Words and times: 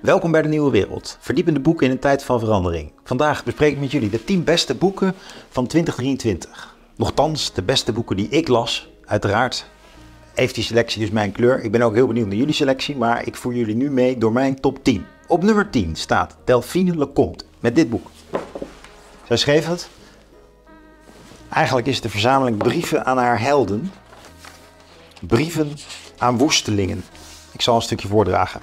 Welkom 0.00 0.30
bij 0.30 0.42
de 0.42 0.48
Nieuwe 0.48 0.70
Wereld, 0.70 1.16
verdiepende 1.20 1.60
boeken 1.60 1.86
in 1.86 1.92
een 1.92 1.98
tijd 1.98 2.22
van 2.22 2.40
verandering. 2.40 2.92
Vandaag 3.04 3.44
bespreek 3.44 3.72
ik 3.72 3.80
met 3.80 3.90
jullie 3.90 4.10
de 4.10 4.24
10 4.24 4.44
beste 4.44 4.74
boeken 4.74 5.14
van 5.48 5.66
2023. 5.66 6.76
Nochtans, 6.96 7.52
de 7.52 7.62
beste 7.62 7.92
boeken 7.92 8.16
die 8.16 8.28
ik 8.28 8.48
las, 8.48 8.88
uiteraard 9.04 9.66
heeft 10.34 10.54
die 10.54 10.64
selectie 10.64 11.00
dus 11.00 11.10
mijn 11.10 11.32
kleur. 11.32 11.62
Ik 11.62 11.72
ben 11.72 11.82
ook 11.82 11.94
heel 11.94 12.06
benieuwd 12.06 12.26
naar 12.26 12.36
jullie 12.36 12.54
selectie, 12.54 12.96
maar 12.96 13.26
ik 13.26 13.36
voer 13.36 13.54
jullie 13.54 13.76
nu 13.76 13.90
mee 13.90 14.18
door 14.18 14.32
mijn 14.32 14.60
top 14.60 14.84
10. 14.84 15.06
Op 15.26 15.42
nummer 15.42 15.70
10 15.70 15.96
staat 15.96 16.36
Delphine 16.44 16.96
Lecomte 16.96 17.44
met 17.60 17.74
dit 17.74 17.90
boek. 17.90 18.10
Zij 19.26 19.36
schreef 19.36 19.66
het. 19.66 19.88
Eigenlijk 21.48 21.86
is 21.86 21.94
het 21.94 22.02
de 22.02 22.10
verzameling 22.10 22.56
brieven 22.56 23.06
aan 23.06 23.18
haar 23.18 23.40
helden. 23.40 23.90
Brieven 25.20 25.72
aan 26.18 26.38
woestelingen. 26.38 27.04
Ik 27.52 27.60
zal 27.60 27.76
een 27.76 27.82
stukje 27.82 28.08
voordragen. 28.08 28.60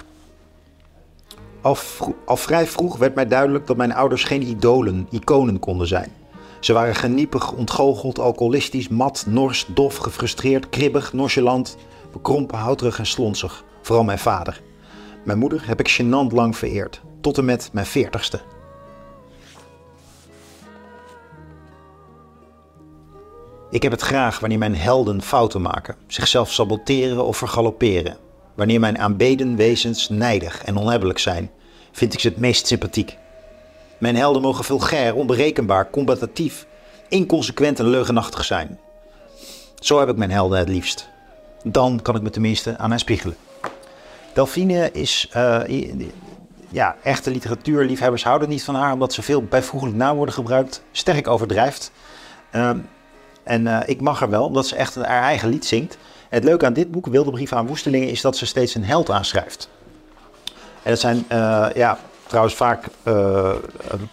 Al, 2.24 2.36
vrij 2.36 2.66
vroeg 2.66 2.96
werd 2.96 3.14
mij 3.14 3.26
duidelijk 3.26 3.66
dat 3.66 3.76
mijn 3.76 3.94
ouders 3.94 4.24
geen 4.24 4.48
idolen, 4.48 5.06
iconen 5.10 5.58
konden 5.58 5.86
zijn. 5.86 6.12
Ze 6.60 6.72
waren 6.72 6.94
geniepig, 6.94 7.52
ontgoocheld, 7.52 8.18
alcoholistisch, 8.18 8.88
mat, 8.88 9.24
nors, 9.28 9.66
dof, 9.74 9.96
gefrustreerd, 9.96 10.68
kribbig, 10.68 11.12
nonchalant, 11.12 11.76
bekrompen, 12.12 12.58
houterig 12.58 12.98
en 12.98 13.06
slonsig. 13.06 13.64
Vooral 13.82 14.04
mijn 14.04 14.18
vader. 14.18 14.62
Mijn 15.24 15.38
moeder 15.38 15.66
heb 15.66 15.80
ik 15.80 16.00
gênant 16.00 16.32
lang 16.32 16.56
vereerd, 16.56 17.00
tot 17.20 17.38
en 17.38 17.44
met 17.44 17.70
mijn 17.72 17.86
veertigste. 17.86 18.40
Ik 23.70 23.82
heb 23.82 23.92
het 23.92 24.00
graag 24.00 24.38
wanneer 24.38 24.58
mijn 24.58 24.76
helden 24.76 25.22
fouten 25.22 25.62
maken, 25.62 25.96
zichzelf 26.06 26.52
saboteren 26.52 27.24
of 27.24 27.36
vergalopperen. 27.36 28.16
Wanneer 28.54 28.80
mijn 28.80 28.98
aanbeden 28.98 29.56
wezens 29.56 30.08
nijdig 30.08 30.64
en 30.64 30.76
onhebbelijk 30.76 31.18
zijn, 31.18 31.50
vind 31.92 32.12
ik 32.12 32.20
ze 32.20 32.28
het 32.28 32.36
meest 32.36 32.66
sympathiek. 32.66 33.16
Mijn 33.98 34.16
helden 34.16 34.42
mogen 34.42 34.64
vulgair, 34.64 35.14
onberekenbaar, 35.14 35.90
combatatief, 35.90 36.66
inconsequent 37.08 37.78
en 37.78 37.88
leugenachtig 37.88 38.44
zijn. 38.44 38.78
Zo 39.74 39.98
heb 39.98 40.08
ik 40.08 40.16
mijn 40.16 40.30
helden 40.30 40.58
het 40.58 40.68
liefst. 40.68 41.08
Dan 41.62 42.02
kan 42.02 42.16
ik 42.16 42.22
me 42.22 42.30
tenminste 42.30 42.78
aan 42.78 42.90
hen 42.90 42.98
spiegelen. 42.98 43.36
Delphine 44.34 44.90
is, 44.92 45.30
uh, 45.36 45.60
ja, 46.68 46.96
echte 47.02 47.30
literatuurliefhebbers 47.30 48.24
houden 48.24 48.48
niet 48.48 48.64
van 48.64 48.74
haar, 48.74 48.92
omdat 48.92 49.12
ze 49.12 49.22
veel 49.22 49.42
bijvoeglijk 49.42 49.96
naamwoorden 49.96 50.34
gebruikt, 50.34 50.82
sterk 50.92 51.28
overdrijft. 51.28 51.92
Uh, 52.52 52.70
en 53.46 53.66
uh, 53.66 53.80
ik 53.86 54.00
mag 54.00 54.18
haar 54.18 54.30
wel, 54.30 54.44
omdat 54.44 54.66
ze 54.66 54.76
echt 54.76 54.94
haar 54.94 55.22
eigen 55.22 55.48
lied 55.48 55.64
zingt. 55.64 55.98
het 56.28 56.44
leuke 56.44 56.66
aan 56.66 56.72
dit 56.72 56.90
boek, 56.90 57.06
Wilde 57.06 57.30
Brieven 57.30 57.56
aan 57.56 57.66
Woestelingen, 57.66 58.08
is 58.08 58.20
dat 58.20 58.36
ze 58.36 58.46
steeds 58.46 58.74
een 58.74 58.84
held 58.84 59.10
aanschrijft. 59.10 59.68
En 60.82 60.90
dat 60.90 61.00
zijn 61.00 61.24
ja, 61.74 61.98
trouwens 62.26 62.54
vaak 62.54 62.84
uh, 63.04 63.52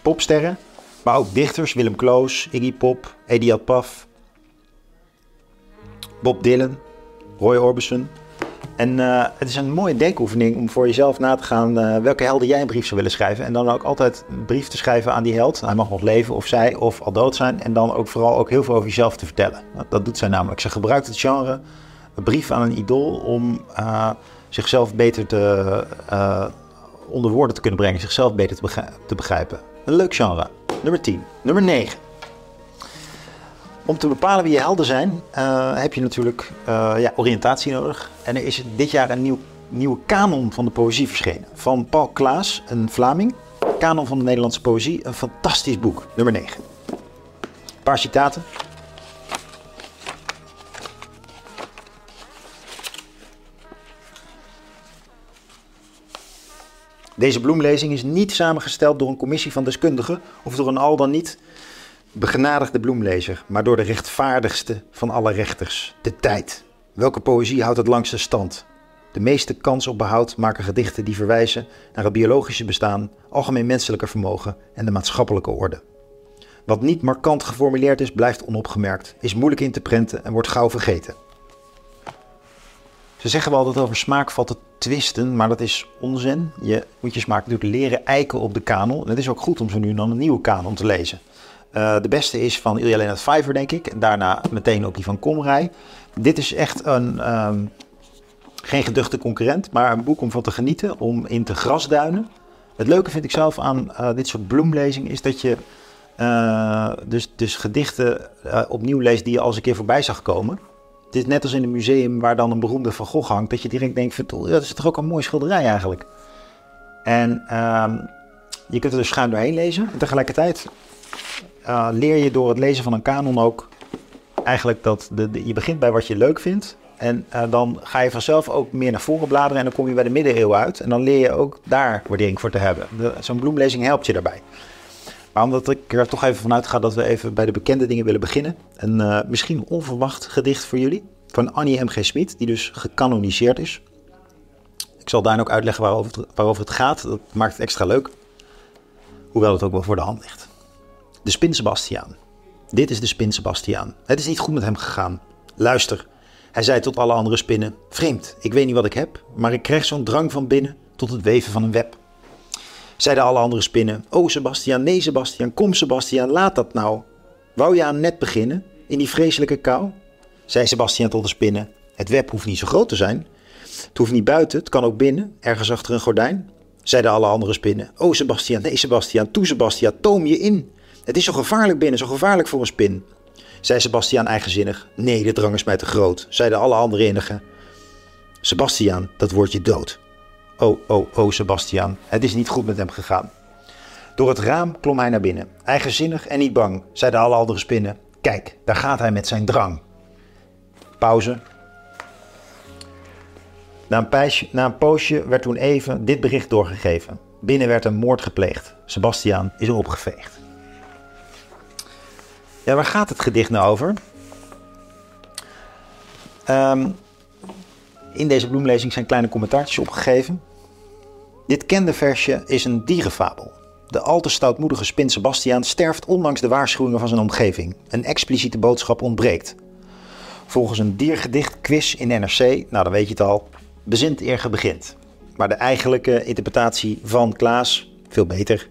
popsterren, 0.02 0.58
maar 1.02 1.16
ook 1.16 1.34
dichters. 1.34 1.72
Willem 1.72 1.96
Kloos, 1.96 2.48
Iggy 2.50 2.72
Pop, 2.72 3.14
Ediat 3.26 3.64
Paf, 3.64 4.06
Bob 6.22 6.42
Dylan, 6.42 6.78
Roy 7.38 7.56
Orbison. 7.56 8.08
En 8.76 8.98
uh, 8.98 9.24
het 9.38 9.48
is 9.48 9.56
een 9.56 9.72
mooie 9.72 9.96
denkoefening 9.96 10.56
om 10.56 10.70
voor 10.70 10.86
jezelf 10.86 11.18
na 11.18 11.34
te 11.34 11.42
gaan 11.42 11.78
uh, 11.78 11.96
welke 11.96 12.24
helden 12.24 12.48
jij 12.48 12.60
een 12.60 12.66
brief 12.66 12.84
zou 12.84 12.96
willen 12.96 13.10
schrijven. 13.10 13.44
En 13.44 13.52
dan 13.52 13.68
ook 13.68 13.82
altijd 13.82 14.24
een 14.30 14.44
brief 14.44 14.68
te 14.68 14.76
schrijven 14.76 15.14
aan 15.14 15.22
die 15.22 15.34
held. 15.34 15.60
Hij 15.60 15.74
mag 15.74 15.90
nog 15.90 16.00
leven 16.00 16.34
of 16.34 16.46
zij 16.46 16.74
of 16.74 17.00
al 17.00 17.12
dood 17.12 17.36
zijn. 17.36 17.62
En 17.62 17.72
dan 17.72 17.94
ook 17.94 18.08
vooral 18.08 18.36
ook 18.36 18.50
heel 18.50 18.62
veel 18.62 18.74
over 18.74 18.88
jezelf 18.88 19.16
te 19.16 19.26
vertellen. 19.26 19.62
Dat 19.88 20.04
doet 20.04 20.18
zij 20.18 20.28
namelijk. 20.28 20.60
Ze 20.60 20.70
gebruikt 20.70 21.06
het 21.06 21.18
genre, 21.18 21.60
een 22.14 22.22
brief 22.22 22.50
aan 22.50 22.62
een 22.62 22.78
idool, 22.78 23.14
om 23.14 23.60
uh, 23.78 24.10
zichzelf 24.48 24.94
beter 24.94 25.26
te 25.26 25.84
onder 27.08 27.30
woorden 27.30 27.54
te 27.54 27.60
kunnen 27.60 27.80
brengen, 27.80 28.00
zichzelf 28.00 28.34
beter 28.34 28.56
te, 29.06 29.14
begrijpen. 29.14 29.60
Een 29.84 29.94
leuk 29.94 30.14
genre. 30.14 30.46
Nummer 30.82 31.00
10. 31.00 31.22
Nummer 31.42 31.62
9. 31.62 32.03
Om 33.86 33.98
te 33.98 34.08
bepalen 34.08 34.44
wie 34.44 34.52
je 34.52 34.58
helden 34.58 34.86
zijn, 34.86 35.22
uh, 35.38 35.76
heb 35.76 35.94
je 35.94 36.00
natuurlijk 36.00 36.52
uh, 36.68 36.94
ja, 36.98 37.12
oriëntatie 37.16 37.72
nodig. 37.72 38.10
En 38.22 38.36
er 38.36 38.44
is 38.44 38.64
dit 38.76 38.90
jaar 38.90 39.10
een 39.10 39.22
nieuw, 39.22 39.38
nieuwe 39.68 39.98
kanon 40.06 40.52
van 40.52 40.64
de 40.64 40.70
poëzie 40.70 41.08
verschenen. 41.08 41.44
Van 41.54 41.86
Paul 41.88 42.08
Klaas, 42.08 42.62
een 42.68 42.90
Vlaming. 42.90 43.34
Kanon 43.78 44.06
van 44.06 44.18
de 44.18 44.24
Nederlandse 44.24 44.60
poëzie. 44.60 45.06
Een 45.06 45.14
fantastisch 45.14 45.78
boek. 45.78 46.06
Nummer 46.16 46.32
9. 46.32 46.62
Een 46.90 47.82
paar 47.82 47.98
citaten. 47.98 48.42
Deze 57.16 57.40
bloemlezing 57.40 57.92
is 57.92 58.02
niet 58.02 58.32
samengesteld 58.32 58.98
door 58.98 59.08
een 59.08 59.16
commissie 59.16 59.52
van 59.52 59.64
deskundigen 59.64 60.20
of 60.42 60.56
door 60.56 60.68
een 60.68 60.78
al 60.78 60.96
dan 60.96 61.10
niet 61.10 61.38
begenadigde 62.14 62.80
bloemlezer, 62.80 63.44
maar 63.46 63.64
door 63.64 63.76
de 63.76 63.82
rechtvaardigste 63.82 64.82
van 64.90 65.10
alle 65.10 65.32
rechters, 65.32 65.94
de 66.02 66.16
tijd. 66.16 66.64
Welke 66.92 67.20
poëzie 67.20 67.62
houdt 67.62 67.76
het 67.76 67.86
langste 67.86 68.18
stand? 68.18 68.64
De 69.12 69.20
meeste 69.20 69.54
kans 69.54 69.86
op 69.86 69.98
behoud 69.98 70.36
maken 70.36 70.64
gedichten 70.64 71.04
die 71.04 71.16
verwijzen 71.16 71.66
naar 71.94 72.04
het 72.04 72.12
biologische 72.12 72.64
bestaan, 72.64 73.10
algemeen 73.28 73.66
menselijke 73.66 74.06
vermogen 74.06 74.56
en 74.74 74.84
de 74.84 74.90
maatschappelijke 74.90 75.50
orde. 75.50 75.82
Wat 76.64 76.82
niet 76.82 77.02
markant 77.02 77.42
geformuleerd 77.42 78.00
is, 78.00 78.12
blijft 78.12 78.44
onopgemerkt, 78.44 79.14
is 79.20 79.34
moeilijk 79.34 79.60
in 79.60 79.72
te 79.72 79.80
prenten 79.80 80.24
en 80.24 80.32
wordt 80.32 80.48
gauw 80.48 80.70
vergeten. 80.70 81.14
Ze 83.16 83.28
zeggen 83.28 83.52
wel 83.52 83.64
dat 83.64 83.76
over 83.76 83.96
smaak 83.96 84.30
valt 84.30 84.46
te 84.46 84.56
twisten, 84.78 85.36
maar 85.36 85.48
dat 85.48 85.60
is 85.60 85.86
onzin. 86.00 86.50
Je 86.62 86.86
moet 87.00 87.14
je 87.14 87.20
smaak 87.20 87.46
natuurlijk 87.46 87.74
leren 87.74 88.06
eiken 88.06 88.40
op 88.40 88.54
de 88.54 88.60
kanon. 88.60 89.02
En 89.02 89.08
het 89.08 89.18
is 89.18 89.28
ook 89.28 89.40
goed 89.40 89.60
om 89.60 89.70
zo 89.70 89.78
nu 89.78 89.88
en 89.88 89.96
dan 89.96 90.10
een 90.10 90.18
nieuwe 90.18 90.40
kanon 90.40 90.74
te 90.74 90.86
lezen. 90.86 91.20
Uh, 91.76 92.00
de 92.00 92.08
beste 92.08 92.40
is 92.40 92.60
van 92.60 92.78
Ilja 92.78 92.96
Lennart 92.96 93.20
Vijver, 93.20 93.54
denk 93.54 93.72
ik. 93.72 93.86
En 93.86 93.98
daarna 93.98 94.42
meteen 94.50 94.86
ook 94.86 94.94
die 94.94 95.04
van 95.04 95.18
Komrij. 95.18 95.70
Dit 96.20 96.38
is 96.38 96.54
echt 96.54 96.86
een, 96.86 97.34
um, 97.34 97.70
geen 98.62 98.82
geduchte 98.82 99.18
concurrent, 99.18 99.72
maar 99.72 99.92
een 99.92 100.04
boek 100.04 100.20
om 100.20 100.30
van 100.30 100.42
te 100.42 100.50
genieten, 100.50 101.00
om 101.00 101.26
in 101.26 101.44
te 101.44 101.54
grasduinen. 101.54 102.28
Het 102.76 102.86
leuke 102.86 103.10
vind 103.10 103.24
ik 103.24 103.30
zelf 103.30 103.58
aan 103.58 103.90
uh, 104.00 104.14
dit 104.14 104.28
soort 104.28 104.46
bloemlezing 104.46 105.08
is 105.08 105.22
dat 105.22 105.40
je 105.40 105.56
uh, 106.20 106.92
dus, 107.06 107.32
dus 107.36 107.56
gedichten 107.56 108.20
opnieuw 108.68 108.98
leest 108.98 109.24
die 109.24 109.32
je 109.32 109.40
al 109.40 109.46
eens 109.46 109.56
een 109.56 109.62
keer 109.62 109.74
voorbij 109.74 110.02
zag 110.02 110.22
komen. 110.22 110.58
Het 111.06 111.14
is 111.14 111.26
net 111.26 111.42
als 111.42 111.52
in 111.52 111.62
een 111.62 111.70
museum 111.70 112.20
waar 112.20 112.36
dan 112.36 112.50
een 112.50 112.60
beroemde 112.60 112.92
Van 112.92 113.06
Gogh 113.06 113.28
hangt, 113.28 113.50
dat 113.50 113.62
je 113.62 113.68
direct 113.68 113.94
denkt, 113.94 114.28
dat 114.28 114.62
is 114.62 114.74
toch 114.74 114.86
ook 114.86 114.96
een 114.96 115.06
mooi 115.06 115.22
schilderij 115.22 115.64
eigenlijk. 115.64 116.06
En 117.04 117.42
uh, 117.50 117.92
je 118.68 118.78
kunt 118.78 118.92
er 118.92 118.98
dus 118.98 119.08
schuin 119.08 119.30
doorheen 119.30 119.54
lezen. 119.54 119.88
En 119.92 119.98
tegelijkertijd 119.98 120.66
uh, 121.68 121.88
leer 121.92 122.16
je 122.16 122.30
door 122.30 122.48
het 122.48 122.58
lezen 122.58 122.84
van 122.84 122.92
een 122.92 123.02
kanon 123.02 123.38
ook 123.38 123.68
eigenlijk 124.44 124.82
dat 124.82 125.08
de, 125.12 125.46
je 125.46 125.52
begint 125.52 125.78
bij 125.78 125.92
wat 125.92 126.06
je 126.06 126.16
leuk 126.16 126.40
vindt. 126.40 126.76
En 126.96 127.26
uh, 127.34 127.42
dan 127.50 127.80
ga 127.82 128.00
je 128.00 128.10
vanzelf 128.10 128.48
ook 128.48 128.72
meer 128.72 128.90
naar 128.90 129.00
voren 129.00 129.28
bladeren 129.28 129.58
en 129.58 129.64
dan 129.64 129.72
kom 129.72 129.88
je 129.88 129.94
bij 129.94 130.04
de 130.04 130.10
middeleeuwen 130.10 130.58
uit. 130.58 130.80
En 130.80 130.88
dan 130.88 131.02
leer 131.02 131.18
je 131.18 131.32
ook 131.32 131.60
daar 131.64 132.02
waardering 132.08 132.40
voor 132.40 132.50
te 132.50 132.58
hebben. 132.58 132.86
Zo'n 133.20 133.38
bloemlezing 133.38 133.84
helpt 133.84 134.06
je 134.06 134.12
daarbij. 134.12 134.42
Maar 135.32 135.42
omdat 135.42 135.68
ik 135.68 135.92
er 135.92 136.08
toch 136.08 136.24
even 136.24 136.40
vanuit 136.40 136.66
ga 136.66 136.78
dat 136.78 136.94
we 136.94 137.04
even 137.04 137.34
bij 137.34 137.46
de 137.46 137.52
bekende 137.52 137.86
dingen 137.86 138.04
willen 138.04 138.20
beginnen. 138.20 138.56
Een 138.76 138.98
uh, 138.98 139.20
misschien 139.28 139.64
onverwacht 139.68 140.26
gedicht 140.26 140.64
voor 140.64 140.78
jullie. 140.78 141.04
Van 141.26 141.52
Annie 141.52 141.84
M.G. 141.84 142.04
Smit, 142.04 142.38
die 142.38 142.46
dus 142.46 142.70
gecanoniseerd 142.74 143.58
is. 143.58 143.82
Ik 144.98 145.08
zal 145.08 145.22
daar 145.22 145.40
ook 145.40 145.50
uitleggen 145.50 145.82
waarover 146.34 146.60
het 146.60 146.70
gaat. 146.70 147.02
Dat 147.02 147.20
maakt 147.32 147.52
het 147.52 147.60
extra 147.60 147.84
leuk. 147.84 148.10
Hoewel 149.30 149.52
het 149.52 149.62
ook 149.62 149.72
wel 149.72 149.82
voor 149.82 149.96
de 149.96 150.02
hand 150.02 150.20
ligt. 150.20 150.48
De 151.24 151.30
Spin 151.30 151.54
Sebastiaan. 151.54 152.16
Dit 152.70 152.90
is 152.90 153.00
de 153.00 153.06
Spin 153.06 153.32
Sebastiaan. 153.32 153.94
Het 154.06 154.18
is 154.18 154.26
niet 154.26 154.38
goed 154.38 154.54
met 154.54 154.62
hem 154.62 154.76
gegaan. 154.76 155.20
Luister. 155.56 156.06
Hij 156.52 156.62
zei 156.62 156.80
tot 156.80 156.96
alle 156.96 157.12
andere 157.12 157.36
spinnen: 157.36 157.74
Vreemd, 157.90 158.36
ik 158.40 158.52
weet 158.52 158.66
niet 158.66 158.74
wat 158.74 158.84
ik 158.84 158.92
heb, 158.92 159.24
maar 159.36 159.52
ik 159.52 159.62
krijg 159.62 159.84
zo'n 159.84 160.04
drang 160.04 160.32
van 160.32 160.46
binnen 160.46 160.76
tot 160.96 161.10
het 161.10 161.22
weven 161.22 161.52
van 161.52 161.62
een 161.62 161.72
web. 161.72 161.96
Zeiden 162.96 163.24
alle 163.24 163.38
andere 163.38 163.62
spinnen: 163.62 164.04
Oh 164.10 164.28
Sebastiaan, 164.28 164.82
nee 164.82 165.00
Sebastiaan, 165.00 165.54
kom 165.54 165.74
Sebastiaan, 165.74 166.30
laat 166.30 166.54
dat 166.54 166.74
nou. 166.74 167.02
Wou 167.54 167.76
je 167.76 167.84
aan 167.84 168.00
net 168.00 168.18
beginnen, 168.18 168.64
in 168.88 168.98
die 168.98 169.08
vreselijke 169.08 169.56
kou? 169.56 169.90
Zei 170.44 170.66
Sebastiaan 170.66 171.10
tot 171.10 171.22
de 171.22 171.28
spinnen: 171.28 171.70
Het 171.94 172.08
web 172.08 172.30
hoeft 172.30 172.46
niet 172.46 172.58
zo 172.58 172.66
groot 172.66 172.88
te 172.88 172.96
zijn. 172.96 173.26
Het 173.88 173.98
hoeft 173.98 174.12
niet 174.12 174.24
buiten, 174.24 174.58
het 174.58 174.68
kan 174.68 174.84
ook 174.84 174.96
binnen, 174.96 175.36
ergens 175.40 175.70
achter 175.70 175.94
een 175.94 176.00
gordijn. 176.00 176.50
Zeiden 176.82 177.10
alle 177.10 177.26
andere 177.26 177.52
spinnen: 177.52 177.90
Oh 177.96 178.12
Sebastiaan, 178.12 178.62
nee 178.62 178.76
Sebastiaan, 178.76 179.30
toe 179.30 179.46
Sebastiaan, 179.46 180.00
toom 180.00 180.26
je 180.26 180.38
in. 180.38 180.72
Het 181.04 181.16
is 181.16 181.24
zo 181.24 181.32
gevaarlijk 181.32 181.78
binnen, 181.78 181.98
zo 181.98 182.06
gevaarlijk 182.06 182.48
voor 182.48 182.60
een 182.60 182.66
spin. 182.66 183.04
Zei 183.60 183.80
Sebastiaan 183.80 184.26
eigenzinnig: 184.26 184.88
Nee, 184.96 185.22
de 185.22 185.32
drang 185.32 185.54
is 185.54 185.64
mij 185.64 185.76
te 185.76 185.86
groot. 185.86 186.26
Zeiden 186.28 186.58
alle 186.58 186.74
andere 186.74 187.06
innigen: 187.06 187.42
Sebastiaan, 188.40 189.10
dat 189.16 189.30
wordt 189.30 189.52
je 189.52 189.62
dood. 189.62 189.98
Oh, 190.58 190.80
oh, 190.88 191.06
oh, 191.14 191.30
Sebastiaan, 191.30 191.98
het 192.06 192.24
is 192.24 192.34
niet 192.34 192.48
goed 192.48 192.66
met 192.66 192.76
hem 192.76 192.90
gegaan. 192.90 193.30
Door 194.14 194.28
het 194.28 194.38
raam 194.38 194.80
klom 194.80 194.98
hij 194.98 195.08
naar 195.08 195.20
binnen, 195.20 195.48
eigenzinnig 195.64 196.26
en 196.26 196.38
niet 196.38 196.52
bang, 196.52 196.84
zeiden 196.92 197.20
alle 197.20 197.34
andere 197.34 197.58
spinnen. 197.58 197.98
Kijk, 198.20 198.56
daar 198.64 198.76
gaat 198.76 198.98
hij 198.98 199.12
met 199.12 199.26
zijn 199.26 199.44
drang. 199.44 199.80
Pauze. 200.98 201.38
Na 203.86 203.98
een, 203.98 204.08
pijsje, 204.08 204.48
na 204.50 204.64
een 204.64 204.78
poosje 204.78 205.28
werd 205.28 205.42
toen 205.42 205.56
even 205.56 206.04
dit 206.04 206.20
bericht 206.20 206.50
doorgegeven. 206.50 207.18
Binnen 207.40 207.68
werd 207.68 207.84
een 207.84 207.94
moord 207.94 208.22
gepleegd. 208.22 208.74
Sebastiaan 208.86 209.52
is 209.58 209.68
opgeveegd. 209.68 210.43
Ja, 212.64 212.74
waar 212.74 212.84
gaat 212.84 213.08
het 213.08 213.20
gedicht 213.20 213.50
nou 213.50 213.70
over? 213.70 213.94
Ehm, 216.44 216.88
in 218.12 218.28
deze 218.28 218.48
bloemlezing 218.48 218.92
zijn 218.92 219.06
kleine 219.06 219.28
commentaartjes 219.28 219.78
opgegeven. 219.78 220.42
Dit 221.46 221.66
kende 221.66 221.92
versje 221.92 222.42
is 222.46 222.64
een 222.64 222.84
dierenfabel. 222.84 223.52
De 223.88 224.00
al 224.00 224.20
te 224.20 224.28
stoutmoedige 224.28 224.84
spin 224.84 225.10
Sebastiaan 225.10 225.64
sterft 225.64 226.04
ondanks 226.04 226.40
de 226.40 226.48
waarschuwingen 226.48 226.98
van 226.98 227.08
zijn 227.08 227.20
omgeving. 227.20 227.76
Een 227.88 228.04
expliciete 228.04 228.58
boodschap 228.58 229.02
ontbreekt. 229.02 229.54
Volgens 230.46 230.78
een 230.78 230.96
diergedicht 230.96 231.60
quiz 231.60 231.94
in 231.94 232.08
NRC, 232.08 232.38
nou 232.70 232.84
dan 232.84 232.90
weet 232.92 233.04
je 233.04 233.10
het 233.10 233.20
al, 233.20 233.48
bezint 233.82 234.20
eer 234.20 234.46
begint. 234.50 234.96
Maar 235.36 235.48
de 235.48 235.54
eigenlijke 235.54 236.24
interpretatie 236.24 237.00
van 237.02 237.32
Klaas, 237.32 237.92
veel 238.08 238.26
beter. 238.26 238.68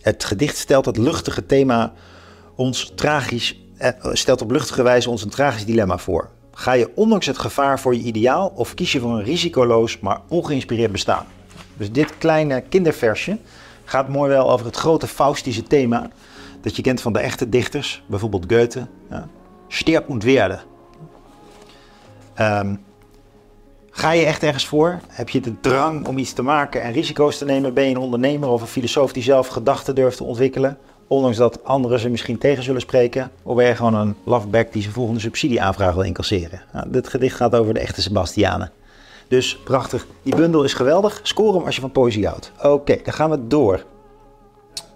Het 0.00 0.24
gedicht 0.24 0.56
stelt 0.56 0.84
het 0.84 0.96
luchtige 0.96 1.46
thema 1.46 1.92
ons 2.54 2.92
tragisch, 2.94 3.60
eh, 3.76 3.90
stelt 4.12 4.42
op 4.42 4.50
luchtige 4.50 4.82
wijze 4.82 5.10
ons 5.10 5.22
een 5.22 5.30
tragisch 5.30 5.64
dilemma 5.64 5.98
voor. 5.98 6.30
Ga 6.52 6.72
je 6.72 6.90
ondanks 6.94 7.26
het 7.26 7.38
gevaar 7.38 7.80
voor 7.80 7.94
je 7.94 8.02
ideaal 8.02 8.52
of 8.54 8.74
kies 8.74 8.92
je 8.92 9.00
voor 9.00 9.18
een 9.18 9.24
risicoloos 9.24 10.00
maar 10.00 10.20
ongeïnspireerd 10.28 10.92
bestaan? 10.92 11.26
Dus 11.76 11.92
dit 11.92 12.18
kleine 12.18 12.60
kinderversje 12.60 13.38
gaat 13.84 14.08
mooi 14.08 14.30
wel 14.30 14.50
over 14.50 14.66
het 14.66 14.76
grote 14.76 15.06
Faustische 15.06 15.62
thema 15.62 16.10
dat 16.60 16.76
je 16.76 16.82
kent 16.82 17.00
van 17.00 17.12
de 17.12 17.18
echte 17.18 17.48
dichters, 17.48 18.02
bijvoorbeeld 18.06 18.44
Goethe. 18.48 18.86
Ja. 19.10 19.28
Sterb 19.68 20.08
und 20.08 20.24
werde. 20.24 20.58
Um, 22.40 22.84
ga 23.90 24.12
je 24.12 24.24
echt 24.24 24.42
ergens 24.42 24.66
voor? 24.66 25.00
Heb 25.08 25.28
je 25.28 25.40
de 25.40 25.60
drang 25.60 26.06
om 26.06 26.18
iets 26.18 26.32
te 26.32 26.42
maken 26.42 26.82
en 26.82 26.92
risico's 26.92 27.38
te 27.38 27.44
nemen? 27.44 27.74
Ben 27.74 27.84
je 27.84 27.90
een 27.90 28.00
ondernemer 28.00 28.48
of 28.48 28.60
een 28.60 28.66
filosoof 28.66 29.12
die 29.12 29.22
zelf 29.22 29.46
gedachten 29.46 29.94
durft 29.94 30.16
te 30.16 30.24
ontwikkelen? 30.24 30.78
Ondanks 31.06 31.36
dat 31.36 31.64
anderen 31.64 31.98
ze 31.98 32.08
misschien 32.08 32.38
tegen 32.38 32.62
zullen 32.62 32.80
spreken. 32.80 33.30
Of 33.42 33.56
ben 33.56 33.66
je 33.66 33.74
gewoon 33.74 33.94
een 33.94 34.14
loveback 34.24 34.72
die 34.72 34.82
zijn 34.82 34.94
volgende 34.94 35.20
subsidieaanvraag 35.20 35.94
wil 35.94 36.02
incasseren? 36.02 36.62
Nou, 36.72 36.90
dit 36.90 37.08
gedicht 37.08 37.36
gaat 37.36 37.54
over 37.54 37.74
de 37.74 37.80
echte 37.80 38.02
Sebastianen. 38.02 38.72
Dus 39.28 39.58
prachtig. 39.58 40.06
Die 40.22 40.36
bundel 40.36 40.64
is 40.64 40.74
geweldig. 40.74 41.20
Score 41.22 41.56
hem 41.56 41.66
als 41.66 41.74
je 41.74 41.80
van 41.80 41.92
poëzie 41.92 42.26
houdt. 42.26 42.52
Oké, 42.62 42.96
dan 43.04 43.12
gaan 43.12 43.30
we 43.30 43.46
door. 43.46 43.84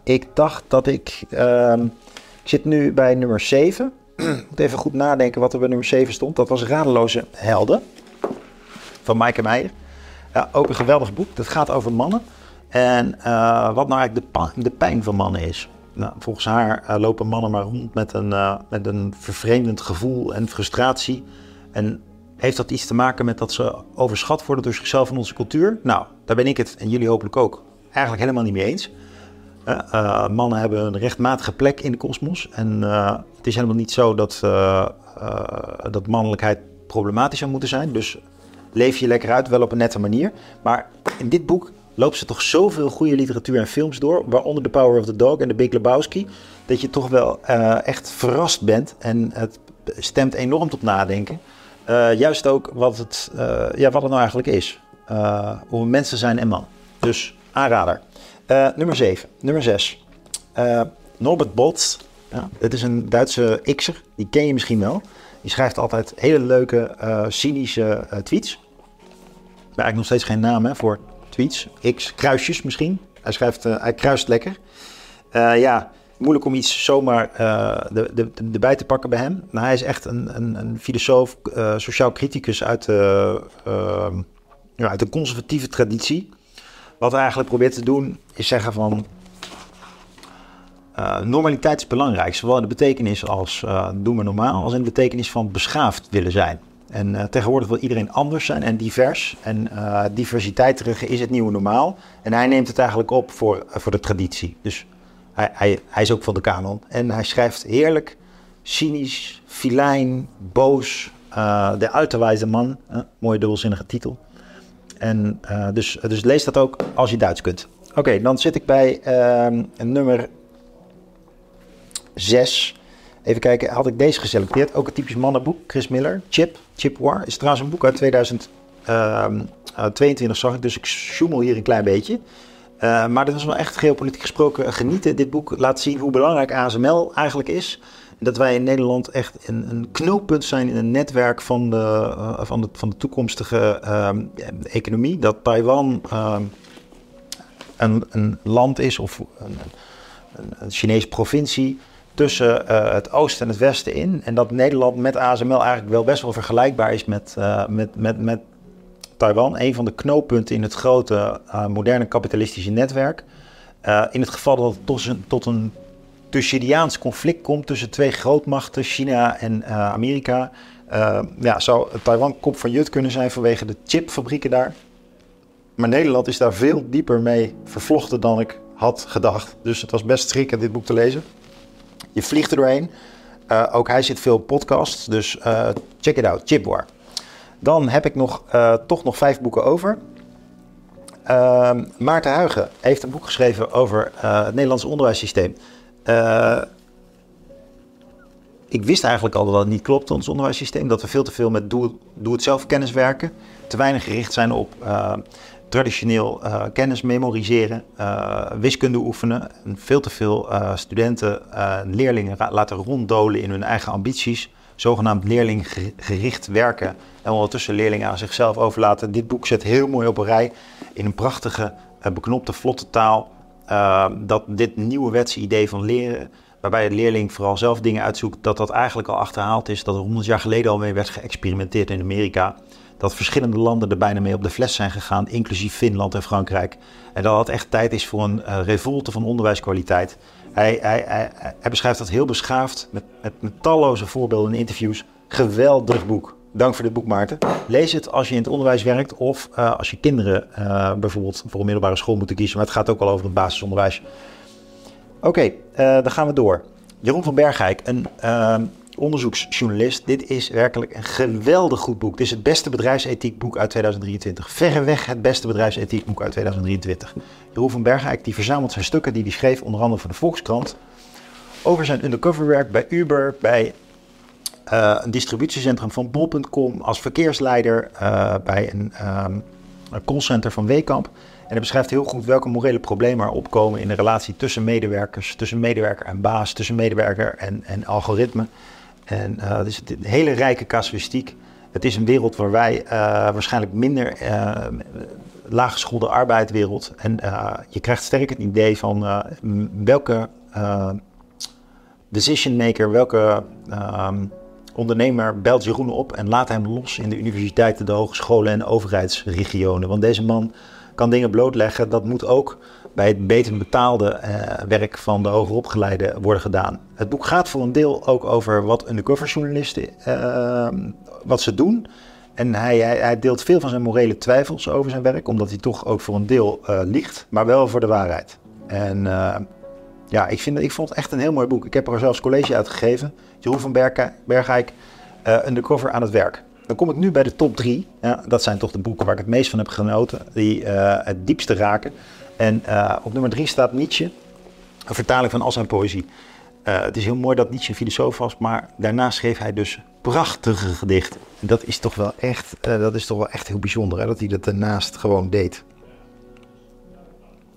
Ik 0.02 0.26
dacht 0.34 0.64
dat 0.68 0.86
ik. 0.86 1.22
Ehm, 1.30 1.84
ik 2.42 2.48
zit 2.48 2.64
nu 2.64 2.92
bij 2.92 3.14
nummer 3.14 3.40
7. 3.40 3.92
ik 4.16 4.46
moet 4.50 4.60
even 4.60 4.78
goed 4.78 4.92
nadenken 4.92 5.40
wat 5.40 5.52
er 5.52 5.58
bij 5.58 5.68
nummer 5.68 5.86
7 5.86 6.12
stond. 6.12 6.36
Dat 6.36 6.48
was 6.48 6.64
Radeloze 6.64 7.24
Helden. 7.30 7.82
Van 9.02 9.16
Maaike 9.16 9.43
Meijer. 9.43 9.70
Ja, 10.34 10.49
ook 10.52 10.69
een 10.69 10.75
geweldig 10.75 11.14
boek. 11.14 11.37
Dat 11.37 11.49
gaat 11.49 11.70
over 11.70 11.93
mannen. 11.93 12.22
En 12.72 13.14
uh, 13.19 13.75
wat 13.75 13.88
nou 13.88 14.00
eigenlijk 14.00 14.32
de, 14.32 14.62
de, 14.62 14.70
pijn 14.70 15.02
van 15.02 15.14
mannen 15.14 15.40
is. 15.40 15.69
Nou, 15.93 16.12
volgens 16.19 16.44
haar 16.44 16.84
uh, 16.90 16.96
lopen 16.96 17.26
mannen 17.26 17.50
maar 17.50 17.62
rond 17.62 17.94
met 17.94 18.12
een, 18.12 18.31
uh, 18.31 18.56
met 18.70 18.87
een 18.87 19.14
vervreemdend 19.19 19.81
gevoel 19.81 20.34
en 20.34 20.49
frustratie. 20.49 21.25
En 21.72 22.02
heeft 22.37 22.56
dat 22.56 22.70
iets 22.70 22.87
te 22.87 22.94
maken 22.94 23.25
met 23.25 23.38
dat 23.38 23.52
ze 23.52 23.76
overschat 23.94 24.46
worden 24.46 24.64
door 24.64 24.75
zichzelf 24.75 25.10
en 25.10 25.16
onze 25.16 25.34
cultuur? 25.34 25.78
Nou, 25.82 26.06
daar 26.25 26.37
ben 26.37 26.46
ik 26.46 26.56
het 26.56 26.76
en 26.76 26.88
jullie 26.88 27.08
hopelijk 27.08 27.37
ook 27.37 27.62
eigenlijk 27.84 28.20
helemaal 28.20 28.43
niet 28.43 28.52
mee 28.52 28.64
eens. 28.64 28.90
Mannen 30.31 30.58
hebben 30.58 30.87
een 30.87 30.98
rechtmatige 30.98 31.52
plek 31.52 31.81
in 31.81 31.90
de 31.90 31.98
kosmos. 31.98 32.48
En 32.50 32.82
het 33.37 33.46
is 33.46 33.55
helemaal 33.55 33.76
niet 33.76 33.90
zo 33.90 34.14
dat, 34.14 34.40
dat 35.90 36.06
mannelijkheid 36.06 36.58
problematisch 36.87 37.38
zou 37.38 37.50
moeten 37.50 37.69
zijn. 37.69 37.93
Dus 37.93 38.19
leef 38.72 38.96
je 38.96 39.06
lekker 39.06 39.32
uit, 39.32 39.48
wel 39.48 39.62
op 39.62 39.72
een 39.72 39.78
nette 39.78 39.98
manier. 39.98 40.32
Maar 40.62 40.88
in 41.19 41.28
dit 41.28 41.46
boek 41.46 41.70
loopt 41.94 42.16
ze 42.16 42.24
toch 42.24 42.42
zoveel 42.42 42.90
goede 42.90 43.16
literatuur 43.16 43.58
en 43.58 43.66
films 43.66 43.98
door. 43.98 44.22
Waaronder 44.26 44.62
The 44.62 44.69
Power 44.69 44.98
of 44.98 45.04
the 45.04 45.16
Dog 45.16 45.38
en 45.38 45.48
The 45.48 45.54
Big 45.54 45.72
Lebowski. 45.72 46.26
Dat 46.66 46.80
je 46.80 46.90
toch 46.90 47.08
wel 47.08 47.40
echt 47.84 48.10
verrast 48.10 48.62
bent. 48.62 48.94
En 48.98 49.30
het 49.32 49.58
stemt 49.98 50.34
enorm 50.34 50.69
tot 50.69 50.82
nadenken. 50.82 51.40
juist 52.16 52.46
ook 52.46 52.70
wat 52.74 52.98
het, 52.98 53.30
ja, 53.76 53.90
wat 53.90 54.02
het 54.02 54.10
nou 54.10 54.19
eigenlijk 54.19 54.48
is. 54.48 54.80
hoe 55.69 55.80
we 55.80 55.86
mensen 55.86 56.19
zijn 56.19 56.38
en 56.38 56.48
man. 56.48 56.66
Dus 56.98 57.34
aanrader. 57.52 58.00
Nummer 58.76 58.96
7. 58.96 59.28
Nummer 59.40 59.62
6. 59.62 60.04
Uh, 60.58 60.80
eh, 60.80 60.86
Norbert 61.16 61.54
Botz. 61.54 61.98
Ja, 62.28 62.48
het 62.58 62.72
is 62.72 62.82
een 62.82 63.08
Duitse 63.08 63.60
X'er. 63.76 64.02
Die 64.14 64.28
ken 64.30 64.46
je 64.46 64.52
misschien 64.52 64.80
wel. 64.80 65.02
Die 65.40 65.50
schrijft 65.50 65.78
altijd 65.78 66.12
hele 66.16 66.38
leuke, 66.38 66.94
cynische 67.28 68.06
tweets. 68.22 68.60
Maar 69.76 69.84
eigenlijk 69.84 69.96
nog 69.96 70.04
steeds 70.04 70.24
geen 70.24 70.40
naam 70.40 70.64
hè, 70.64 70.74
voor 70.74 70.98
tweets. 71.28 71.69
X, 71.94 72.14
kruisjes 72.14 72.62
misschien. 72.62 72.98
Hij, 73.20 73.32
schrijft, 73.32 73.62
hij 73.62 73.94
kruist 73.94 74.28
lekker. 74.28 74.58
ja, 75.32 75.90
moeilijk 76.19 76.44
om 76.44 76.54
iets 76.54 76.84
zomaar 76.84 77.30
de, 77.92 78.10
de, 78.14 78.30
de, 78.34 78.50
erbij 78.52 78.76
te 78.76 78.84
pakken 78.84 79.10
bij 79.10 79.19
hem. 79.19 79.44
Nou, 79.50 79.64
hij 79.64 79.74
is 79.74 79.82
echt 79.82 80.04
een, 80.04 80.36
een, 80.36 80.54
een 80.54 80.78
filosoof, 80.80 81.36
sociaal 81.76 82.12
criticus 82.12 82.64
uit 82.64 82.84
de, 82.84 83.40
ja, 84.76 84.88
uit 84.88 84.98
de 84.98 85.08
conservatieve 85.08 85.69
traditie. 85.69 86.28
Wat 86.98 87.10
hij 87.10 87.20
eigenlijk 87.20 87.48
probeert 87.48 87.74
te 87.74 87.84
doen 87.84 88.19
is 88.34 88.46
zeggen 88.46 88.72
van 88.72 89.06
uh, 90.98 91.20
normaliteit 91.20 91.80
is 91.80 91.86
belangrijk, 91.86 92.34
zowel 92.34 92.56
in 92.56 92.62
de 92.62 92.69
betekenis 92.69 93.26
als 93.26 93.62
uh, 93.64 93.90
doen 93.94 94.16
we 94.16 94.22
normaal, 94.22 94.62
als 94.62 94.72
in 94.72 94.78
de 94.78 94.84
betekenis 94.84 95.30
van 95.30 95.50
beschaafd 95.50 96.08
willen 96.10 96.32
zijn. 96.32 96.60
En 96.92 97.14
uh, 97.14 97.24
tegenwoordig 97.24 97.68
wil 97.68 97.78
iedereen 97.78 98.12
anders 98.12 98.44
zijn 98.44 98.62
en 98.62 98.76
divers. 98.76 99.36
En 99.42 99.68
diversiteit 100.12 100.76
terug 100.76 101.04
is 101.04 101.20
het 101.20 101.30
nieuwe 101.30 101.50
normaal. 101.50 101.96
En 102.22 102.32
hij 102.32 102.46
neemt 102.46 102.68
het 102.68 102.78
eigenlijk 102.78 103.10
op 103.10 103.30
voor, 103.30 103.64
voor 103.68 103.92
de 103.92 104.00
traditie. 104.00 104.56
Dus 104.62 104.86
hij, 105.32 105.50
hij, 105.52 105.78
hij 105.86 106.02
is 106.02 106.10
ook 106.10 106.22
van 106.22 106.34
de 106.34 106.40
kanon. 106.40 106.82
En 106.88 107.10
hij 107.10 107.24
schrijft 107.24 107.62
heerlijk, 107.62 108.16
cynisch, 108.62 109.42
filijn, 109.46 110.28
boos. 110.52 111.10
de 111.78 111.88
uiterwijze 111.90 112.46
man, 112.46 112.76
mooie 113.18 113.38
dubbelzinnige 113.38 113.86
titel. 113.86 114.18
En, 115.02 115.40
uh, 115.50 115.68
dus, 115.72 115.98
dus 116.08 116.24
lees 116.24 116.44
dat 116.44 116.56
ook 116.56 116.76
als 116.94 117.10
je 117.10 117.16
Duits 117.16 117.40
kunt. 117.40 117.68
Oké, 117.94 118.20
dan 118.20 118.38
zit 118.38 118.54
ik 118.54 118.66
bij 118.66 119.00
uh, 119.06 119.62
nummer 119.84 120.28
6. 122.14 122.74
Even 123.22 123.40
kijken, 123.40 123.70
had 123.70 123.86
ik 123.86 123.98
deze 123.98 124.20
geselecteerd? 124.20 124.74
Ook 124.74 124.86
een 124.86 124.92
typisch 124.92 125.16
mannenboek, 125.16 125.56
Chris 125.66 125.88
Miller, 125.88 126.20
Chip, 126.28 126.58
Chip 126.76 126.98
War. 126.98 127.22
Is 127.26 127.36
trouwens 127.36 127.64
een 127.64 127.70
boek 127.70 127.84
uit 127.84 127.96
2022 127.96 130.26
ehm, 130.26 130.34
zag 130.34 130.55
ik, 130.55 130.62
dus 130.62 130.76
ik 130.76 130.86
zoemel 130.86 131.41
hier 131.41 131.56
een 131.56 131.62
klein 131.62 131.84
beetje. 131.84 132.20
Uh, 132.81 133.06
maar 133.06 133.24
dit 133.24 133.34
was 133.34 133.44
wel 133.44 133.56
echt 133.56 133.76
geopolitiek 133.76 134.20
gesproken 134.20 134.72
genieten. 134.72 135.17
Dit 135.17 135.31
boek 135.31 135.58
laat 135.58 135.81
zien 135.81 135.98
hoe 135.98 136.10
belangrijk 136.10 136.52
ASML 136.52 137.14
eigenlijk 137.14 137.48
is 137.48 137.81
dat 138.19 138.36
wij 138.36 138.55
in 138.55 138.62
Nederland 138.62 139.08
echt 139.08 139.48
een, 139.48 139.70
een 139.70 139.88
knooppunt 139.93 140.44
zijn 140.44 140.69
in 140.69 140.76
een 140.76 140.91
netwerk 140.91 141.41
van 141.41 141.70
de, 141.70 142.14
uh, 142.17 142.44
van 142.44 142.60
de, 142.60 142.69
van 142.72 142.91
de 142.91 142.96
toekomstige 142.96 143.81
uh, 143.84 144.10
economie. 144.62 145.19
Dat 145.19 145.36
Taiwan 145.43 146.02
uh, 146.12 146.36
een, 147.76 148.05
een 148.10 148.38
land 148.43 148.79
is 148.79 148.98
of 148.98 149.20
een, 149.38 149.58
een 150.58 150.70
Chinese 150.70 151.08
provincie 151.08 151.79
tussen 152.14 152.64
uh, 152.70 152.92
het 152.92 153.12
oosten 153.12 153.46
en 153.46 153.52
het 153.52 153.60
westen 153.60 153.94
in. 153.94 154.22
En 154.24 154.34
dat 154.34 154.50
Nederland 154.50 154.96
met 154.96 155.16
ASML 155.16 155.60
eigenlijk 155.60 155.90
wel 155.90 156.04
best 156.04 156.22
wel 156.22 156.32
vergelijkbaar 156.32 156.92
is 156.92 157.04
met, 157.04 157.34
uh, 157.38 157.66
met, 157.66 157.96
met, 157.96 158.20
met 158.20 158.40
Taiwan. 159.16 159.58
Een 159.58 159.74
van 159.74 159.84
de 159.84 159.92
knooppunten 159.92 160.54
in 160.54 160.62
het 160.62 160.74
grote 160.74 161.40
uh, 161.46 161.66
moderne 161.66 162.04
kapitalistische 162.04 162.70
netwerk. 162.70 163.24
in 164.10 164.20
het 164.20 164.31
geval 164.31 164.56
dat 164.56 164.74
het 164.74 164.86
tot 164.86 165.06
een, 165.06 165.24
tot 165.28 165.46
een 165.46 165.72
conflict 166.98 167.42
komt 167.42 167.66
tussen 167.66 167.90
twee 167.90 168.10
grootmachten, 168.10 168.82
China 168.82 169.38
en 169.38 169.66
Amerika. 169.66 170.50
Ja, 171.40 171.60
zou 171.60 171.88
Taiwan 172.02 172.40
kop 172.40 172.56
van 172.56 172.70
jut 172.70 172.90
kunnen 172.90 173.10
zijn 173.10 173.31
vanwege 173.31 173.64
de 173.64 173.76
chipfabrieken 173.86 174.50
daar. 174.50 174.74
Maar 175.74 175.88
Nederland 175.88 176.28
is 176.28 176.38
daar 176.38 176.54
veel 176.54 176.84
dieper 176.90 177.20
mee 177.20 177.54
vervlochten 177.64 178.20
dan 178.20 178.40
ik 178.40 178.60
had 178.74 179.04
gedacht. 179.08 179.56
Dus 179.62 179.81
het 179.81 179.90
was 179.90 180.04
best 180.04 180.28
schrikken 180.28 180.58
dit 180.58 180.72
boek 180.72 180.84
te 180.84 180.92
lezen. 180.92 181.22
Je 182.12 182.22
vliegt 182.22 182.50
er 182.50 182.56
doorheen. 182.56 182.90
Uh, 183.48 183.66
ook 183.72 183.88
hij 183.88 184.02
zit 184.02 184.20
veel 184.20 184.38
podcasts, 184.38 185.06
dus 185.06 185.38
check 186.00 186.16
it 186.16 186.24
out, 186.24 186.42
Chipwar. 186.44 186.84
Dan 187.58 187.88
heb 187.88 188.06
ik 188.06 188.14
nog, 188.14 188.42
toch 188.86 189.04
nog 189.04 189.16
vijf 189.16 189.40
boeken 189.40 189.64
over. 189.64 189.98
Ehm, 191.22 191.84
Maarten 191.98 192.32
Huigen 192.32 192.69
heeft 192.81 193.02
een 193.02 193.10
boek 193.10 193.24
geschreven 193.24 193.72
over 193.72 194.12
het 194.14 194.54
Nederlandse 194.54 194.88
onderwijssysteem. 194.88 195.56
Ik 198.69 198.84
wist 198.84 199.04
eigenlijk 199.04 199.34
al 199.34 199.44
dat 199.44 199.58
het 199.58 199.69
niet 199.69 199.82
klopt, 199.82 200.10
ons 200.10 200.28
onderwijssysteem. 200.28 200.88
Dat 200.88 201.02
we 201.02 201.08
veel 201.08 201.22
te 201.22 201.32
veel 201.32 201.50
met 201.50 201.70
doe-het-zelf 202.14 202.66
kennis 202.66 202.90
werken. 202.90 203.32
Te 203.66 203.76
weinig 203.76 204.04
gericht 204.04 204.32
zijn 204.32 204.52
op 204.52 204.74
traditioneel 205.72 206.41
uh, 206.44 206.64
kennis 206.72 207.02
memoriseren, 207.02 207.84
wiskunde 208.60 208.98
oefenen. 208.98 209.48
En 209.64 209.76
veel 209.79 210.00
te 210.00 210.10
veel 210.10 210.48
studenten 210.74 211.52
en 211.52 211.94
leerlingen 211.94 212.36
laten 212.50 212.76
ronddolen 212.76 213.43
in 213.43 213.50
hun 213.50 213.62
eigen 213.62 213.93
ambities. 213.93 214.50
zogenaamd 214.76 215.24
leerlinggericht 215.24 216.46
werken 216.46 216.96
en 217.22 217.32
ondertussen 217.32 217.74
leerlingen 217.74 218.08
aan 218.08 218.19
zichzelf 218.19 218.56
overlaten. 218.56 219.12
Dit 219.12 219.29
boek 219.29 219.46
zet 219.46 219.62
heel 219.62 219.86
mooi 219.86 220.06
op 220.06 220.19
een 220.19 220.24
rij 220.24 220.52
in 220.93 221.05
een 221.05 221.14
prachtige, 221.14 221.72
beknopte, 222.12 222.52
vlotte 222.52 222.91
taal. 222.91 223.31
Dat 224.19 224.43
dit 224.46 224.76
nieuwe 224.76 225.10
wetsidee 225.10 225.69
van 225.69 225.84
leren, 225.84 226.31
waarbij 226.60 226.88
de 226.88 226.94
leerling 226.94 227.32
vooral 227.32 227.56
zelf 227.56 227.81
dingen 227.81 228.02
uitzoekt, 228.02 228.38
dat 228.41 228.56
dat 228.56 228.70
eigenlijk 228.70 229.08
al 229.08 229.17
achterhaald 229.19 229.69
is. 229.69 229.84
Dat 229.84 229.94
er 229.94 230.00
honderd 230.00 230.26
jaar 230.26 230.41
geleden 230.41 230.70
al 230.70 230.79
mee 230.79 230.93
werd 230.93 231.08
geëxperimenteerd 231.08 231.91
in 231.91 232.00
Amerika. 232.00 232.56
Dat 233.02 233.14
verschillende 233.14 233.58
landen 233.58 233.90
er 233.90 233.98
bijna 233.98 234.20
mee 234.20 234.34
op 234.34 234.42
de 234.42 234.50
fles 234.50 234.74
zijn 234.74 234.90
gegaan, 234.90 235.28
inclusief 235.28 235.74
Finland 235.74 236.14
en 236.14 236.22
Frankrijk. 236.22 236.76
En 237.12 237.22
dat 237.22 237.38
het 237.38 237.48
echt 237.48 237.70
tijd 237.70 237.92
is 237.92 238.06
voor 238.06 238.24
een 238.24 238.42
uh, 238.46 238.58
revolte 238.64 239.12
van 239.12 239.24
onderwijskwaliteit. 239.24 240.16
Hij, 240.52 240.78
hij, 240.80 241.04
hij, 241.58 241.70
beschrijft 241.70 241.98
dat 241.98 242.08
heel 242.08 242.24
beschaafd, 242.24 242.88
met, 242.90 243.02
met, 243.22 243.32
talloze 243.60 244.06
voorbeelden 244.06 244.52
en 244.52 244.58
interviews. 244.58 245.04
Geweldig 245.28 246.06
boek. 246.06 246.36
Dank 246.52 246.74
voor 246.74 246.84
dit 246.84 246.92
boek, 246.92 247.06
Maarten. 247.06 247.38
Lees 247.66 247.92
het 247.92 248.12
als 248.12 248.28
je 248.28 248.34
in 248.34 248.40
het 248.40 248.50
onderwijs 248.50 248.82
werkt 248.82 249.14
of 249.14 249.48
uh, 249.58 249.76
als 249.76 249.90
je 249.90 249.96
kinderen 249.96 250.46
uh, 250.58 250.94
bijvoorbeeld 250.94 251.44
voor 251.46 251.60
een 251.60 251.66
middelbare 251.66 251.96
school 251.96 252.16
moeten 252.16 252.36
kiezen. 252.36 252.56
Maar 252.56 252.66
het 252.66 252.74
gaat 252.74 252.90
ook 252.90 253.00
al 253.00 253.08
over 253.08 253.24
het 253.24 253.34
basisonderwijs. 253.34 254.02
Oké, 255.20 255.28
okay, 255.76 256.02
dan 256.02 256.10
gaan 256.10 256.26
we 256.26 256.32
door. 256.32 256.62
Jeroen 257.00 257.22
van 257.22 257.34
Bergijk, 257.34 257.80
een 257.84 258.06
onderzoeksjournalist. 258.96 260.06
Dit 260.06 260.31
is 260.31 260.49
werkelijk 260.49 260.94
een 260.94 261.05
geweldig 261.05 261.81
goed 261.81 261.99
boek. 261.99 262.17
Dit 262.17 262.27
is 262.27 262.32
het 262.32 262.43
beste 262.43 262.70
bedrijfsethiekboek 262.70 263.58
uit 263.58 263.70
2023. 263.70 264.51
Verreweg 264.51 265.06
het 265.06 265.22
beste 265.22 265.46
bedrijfsethiekboek 265.46 266.22
uit 266.22 266.32
2023. 266.32 267.15
Jeroen 267.53 267.70
van 267.70 267.82
Bergijk 267.82 268.25
die 268.25 268.34
verzamelt 268.34 268.72
zijn 268.72 268.84
stukken 268.84 269.13
die 269.13 269.22
hij 269.22 269.32
schreef, 269.32 269.63
onder 269.63 269.81
andere 269.81 270.01
voor 270.01 270.11
de 270.11 270.17
Volkskrant. 270.17 270.77
Over 271.63 271.84
zijn 271.84 272.05
undercoverwerk 272.05 272.70
bij 272.70 272.87
Uber, 272.89 273.34
bij 273.41 273.72
uh, 274.72 274.96
een 275.01 275.11
distributiecentrum 275.11 275.91
van 275.91 276.11
bol.com 276.11 276.81
als 276.81 277.01
verkeersleider 277.01 277.91
uh, 278.03 278.34
bij 278.44 278.72
een, 278.72 278.93
um, 279.25 279.43
callcenter 280.05 280.51
van 280.51 280.67
Wekamp. 280.67 281.06
En 281.43 281.49
hij 281.49 281.61
beschrijft 281.61 281.91
heel 281.91 282.05
goed 282.05 282.25
welke 282.25 282.49
morele 282.49 282.79
problemen 282.79 283.27
er 283.27 283.32
opkomen 283.32 283.81
in 283.81 283.89
de 283.89 283.94
relatie 283.94 284.37
tussen 284.37 284.65
medewerkers, 284.65 285.34
tussen 285.34 285.61
medewerker 285.61 286.06
en 286.06 286.20
baas, 286.20 286.53
tussen 286.53 286.75
medewerker 286.75 287.34
en, 287.39 287.65
en 287.65 287.87
algoritme. 287.87 288.46
En 289.12 289.36
uh, 289.40 289.56
het 289.56 289.66
is 289.66 289.82
een 289.84 290.04
hele 290.04 290.31
rijke 290.31 290.66
casuïstiek. 290.66 291.36
Het 291.70 291.84
is 291.84 291.96
een 291.96 292.04
wereld 292.04 292.36
waar 292.36 292.50
wij 292.50 292.84
waarschijnlijk 293.32 293.72
minder 293.72 294.16
laaggeschoolde 295.48 296.08
arbeidwereld. 296.08 296.92
En 296.96 297.19
je 297.69 297.81
krijgt 297.81 298.02
sterk 298.02 298.28
het 298.28 298.38
idee 298.38 298.78
van 298.78 299.24
welke 299.84 300.28
decision 302.08 302.56
maker, 302.56 302.90
welke 302.90 303.42
ehm, 303.70 304.24
ondernemer 304.74 305.40
belt 305.40 305.64
Jeroen 305.64 305.90
op 305.90 306.12
en 306.12 306.28
laat 306.28 306.48
hem 306.48 306.66
los 306.66 306.98
in 306.98 307.08
de 307.08 307.19
universiteiten, 307.19 307.86
de 307.86 307.92
hogescholen 307.92 308.52
en 308.52 308.64
overheidsregionen. 308.64 309.88
Want 309.88 310.00
deze 310.00 310.22
man 310.22 310.52
kan 310.94 311.10
dingen 311.10 311.31
blootleggen. 311.31 311.88
Dat 311.88 312.04
moet 312.04 312.26
ook 312.26 312.58
bij 312.94 313.08
het 313.08 313.27
beter 313.27 313.56
betaalde 313.56 314.20
uh, 314.25 314.67
werk 314.69 314.99
van 314.99 315.22
de 315.22 315.29
hogeropgeleide 315.29 316.15
worden 316.20 316.43
gedaan. 316.43 316.81
Het 316.94 317.08
boek 317.08 317.27
gaat 317.27 317.49
voor 317.49 317.63
een 317.63 317.72
deel 317.72 318.06
ook 318.06 318.25
over 318.25 318.65
wat 318.65 318.89
undercoverjournalisten 318.89 319.89
uh, 320.08 320.69
wat 321.25 321.41
ze 321.41 321.55
doen. 321.55 321.87
En 322.34 322.55
hij, 322.55 322.79
hij, 322.79 322.96
hij, 322.96 323.19
deelt 323.19 323.43
veel 323.43 323.61
van 323.61 323.70
zijn 323.70 323.82
morele 323.82 324.19
twijfels 324.19 324.69
over 324.69 324.91
zijn 324.91 325.03
werk, 325.03 325.29
omdat 325.29 325.49
hij 325.49 325.58
toch 325.58 325.87
ook 325.87 326.01
voor 326.01 326.15
een 326.15 326.27
deel 326.27 326.61
uh, 326.70 326.81
liegt, 326.84 327.27
maar 327.29 327.46
wel 327.46 327.69
voor 327.69 327.81
de 327.81 327.87
waarheid. 327.87 328.39
En 328.67 329.06
ja, 330.08 330.29
ik, 330.29 330.41
vind, 330.41 330.58
ik 330.58 330.70
vond 330.70 330.89
het 330.89 330.99
echt 330.99 331.13
een 331.13 331.19
heel 331.19 331.32
mooi 331.32 331.46
boek. 331.46 331.67
Ik 331.67 331.75
heb 331.75 331.89
er 331.89 331.99
zelfs 331.99 332.20
college 332.20 332.56
uitgegeven. 332.56 333.15
Jeroen 333.39 333.61
van 333.61 333.72
Bergijk, 334.25 334.72
uh, 335.27 335.46
Undercover 335.46 335.91
aan 335.91 336.03
het 336.03 336.11
werk. 336.11 336.43
Dan 336.67 336.77
kom 336.77 336.91
ik 336.91 336.96
nu 336.96 337.11
bij 337.11 337.22
de 337.22 337.37
top 337.37 337.56
drie. 337.56 337.87
Ja, 338.01 338.22
dat 338.29 338.43
zijn 338.43 338.58
toch 338.58 338.70
de 338.70 338.79
boeken 338.79 339.05
waar 339.05 339.15
ik 339.15 339.20
het 339.20 339.31
meest 339.31 339.51
van 339.51 339.58
heb 339.58 339.69
genoten. 339.69 340.19
Die 340.32 340.65
het 340.67 341.27
diepste 341.27 341.55
raken. 341.55 341.93
En 342.43 342.63
uh, 342.69 342.96
op 343.03 343.13
nummer 343.13 343.31
drie 343.31 343.46
staat 343.46 343.72
Nietzsche. 343.72 344.11
Een 344.87 344.94
vertaling 344.94 345.31
van 345.31 345.43
al 345.43 345.53
zijn 345.53 345.67
poëzie. 345.67 346.05
het 346.63 346.96
is 346.96 347.05
heel 347.05 347.17
mooi 347.17 347.37
dat 347.37 347.51
Nietzsche 347.51 347.70
een 347.70 347.77
filosoof 347.77 348.19
was. 348.19 348.39
Maar 348.39 348.70
daarna 348.77 349.11
schreef 349.11 349.39
hij 349.39 349.53
dus 349.53 349.81
prachtige 350.01 350.69
gedichten. 350.69 351.20
En 351.41 351.46
dat 351.46 351.65
is 351.65 351.79
toch 351.79 351.94
wel 351.94 352.13
echt, 352.19 352.56
dat 352.61 352.94
is 352.94 353.06
toch 353.06 353.19
wel 353.19 353.29
echt 353.29 353.49
heel 353.49 353.58
bijzonder. 353.58 353.99
Hè, 353.99 354.06
dat 354.06 354.19
hij 354.19 354.29
dat 354.29 354.44
daarnaast 354.44 354.96
gewoon 354.96 355.31
deed. 355.31 355.65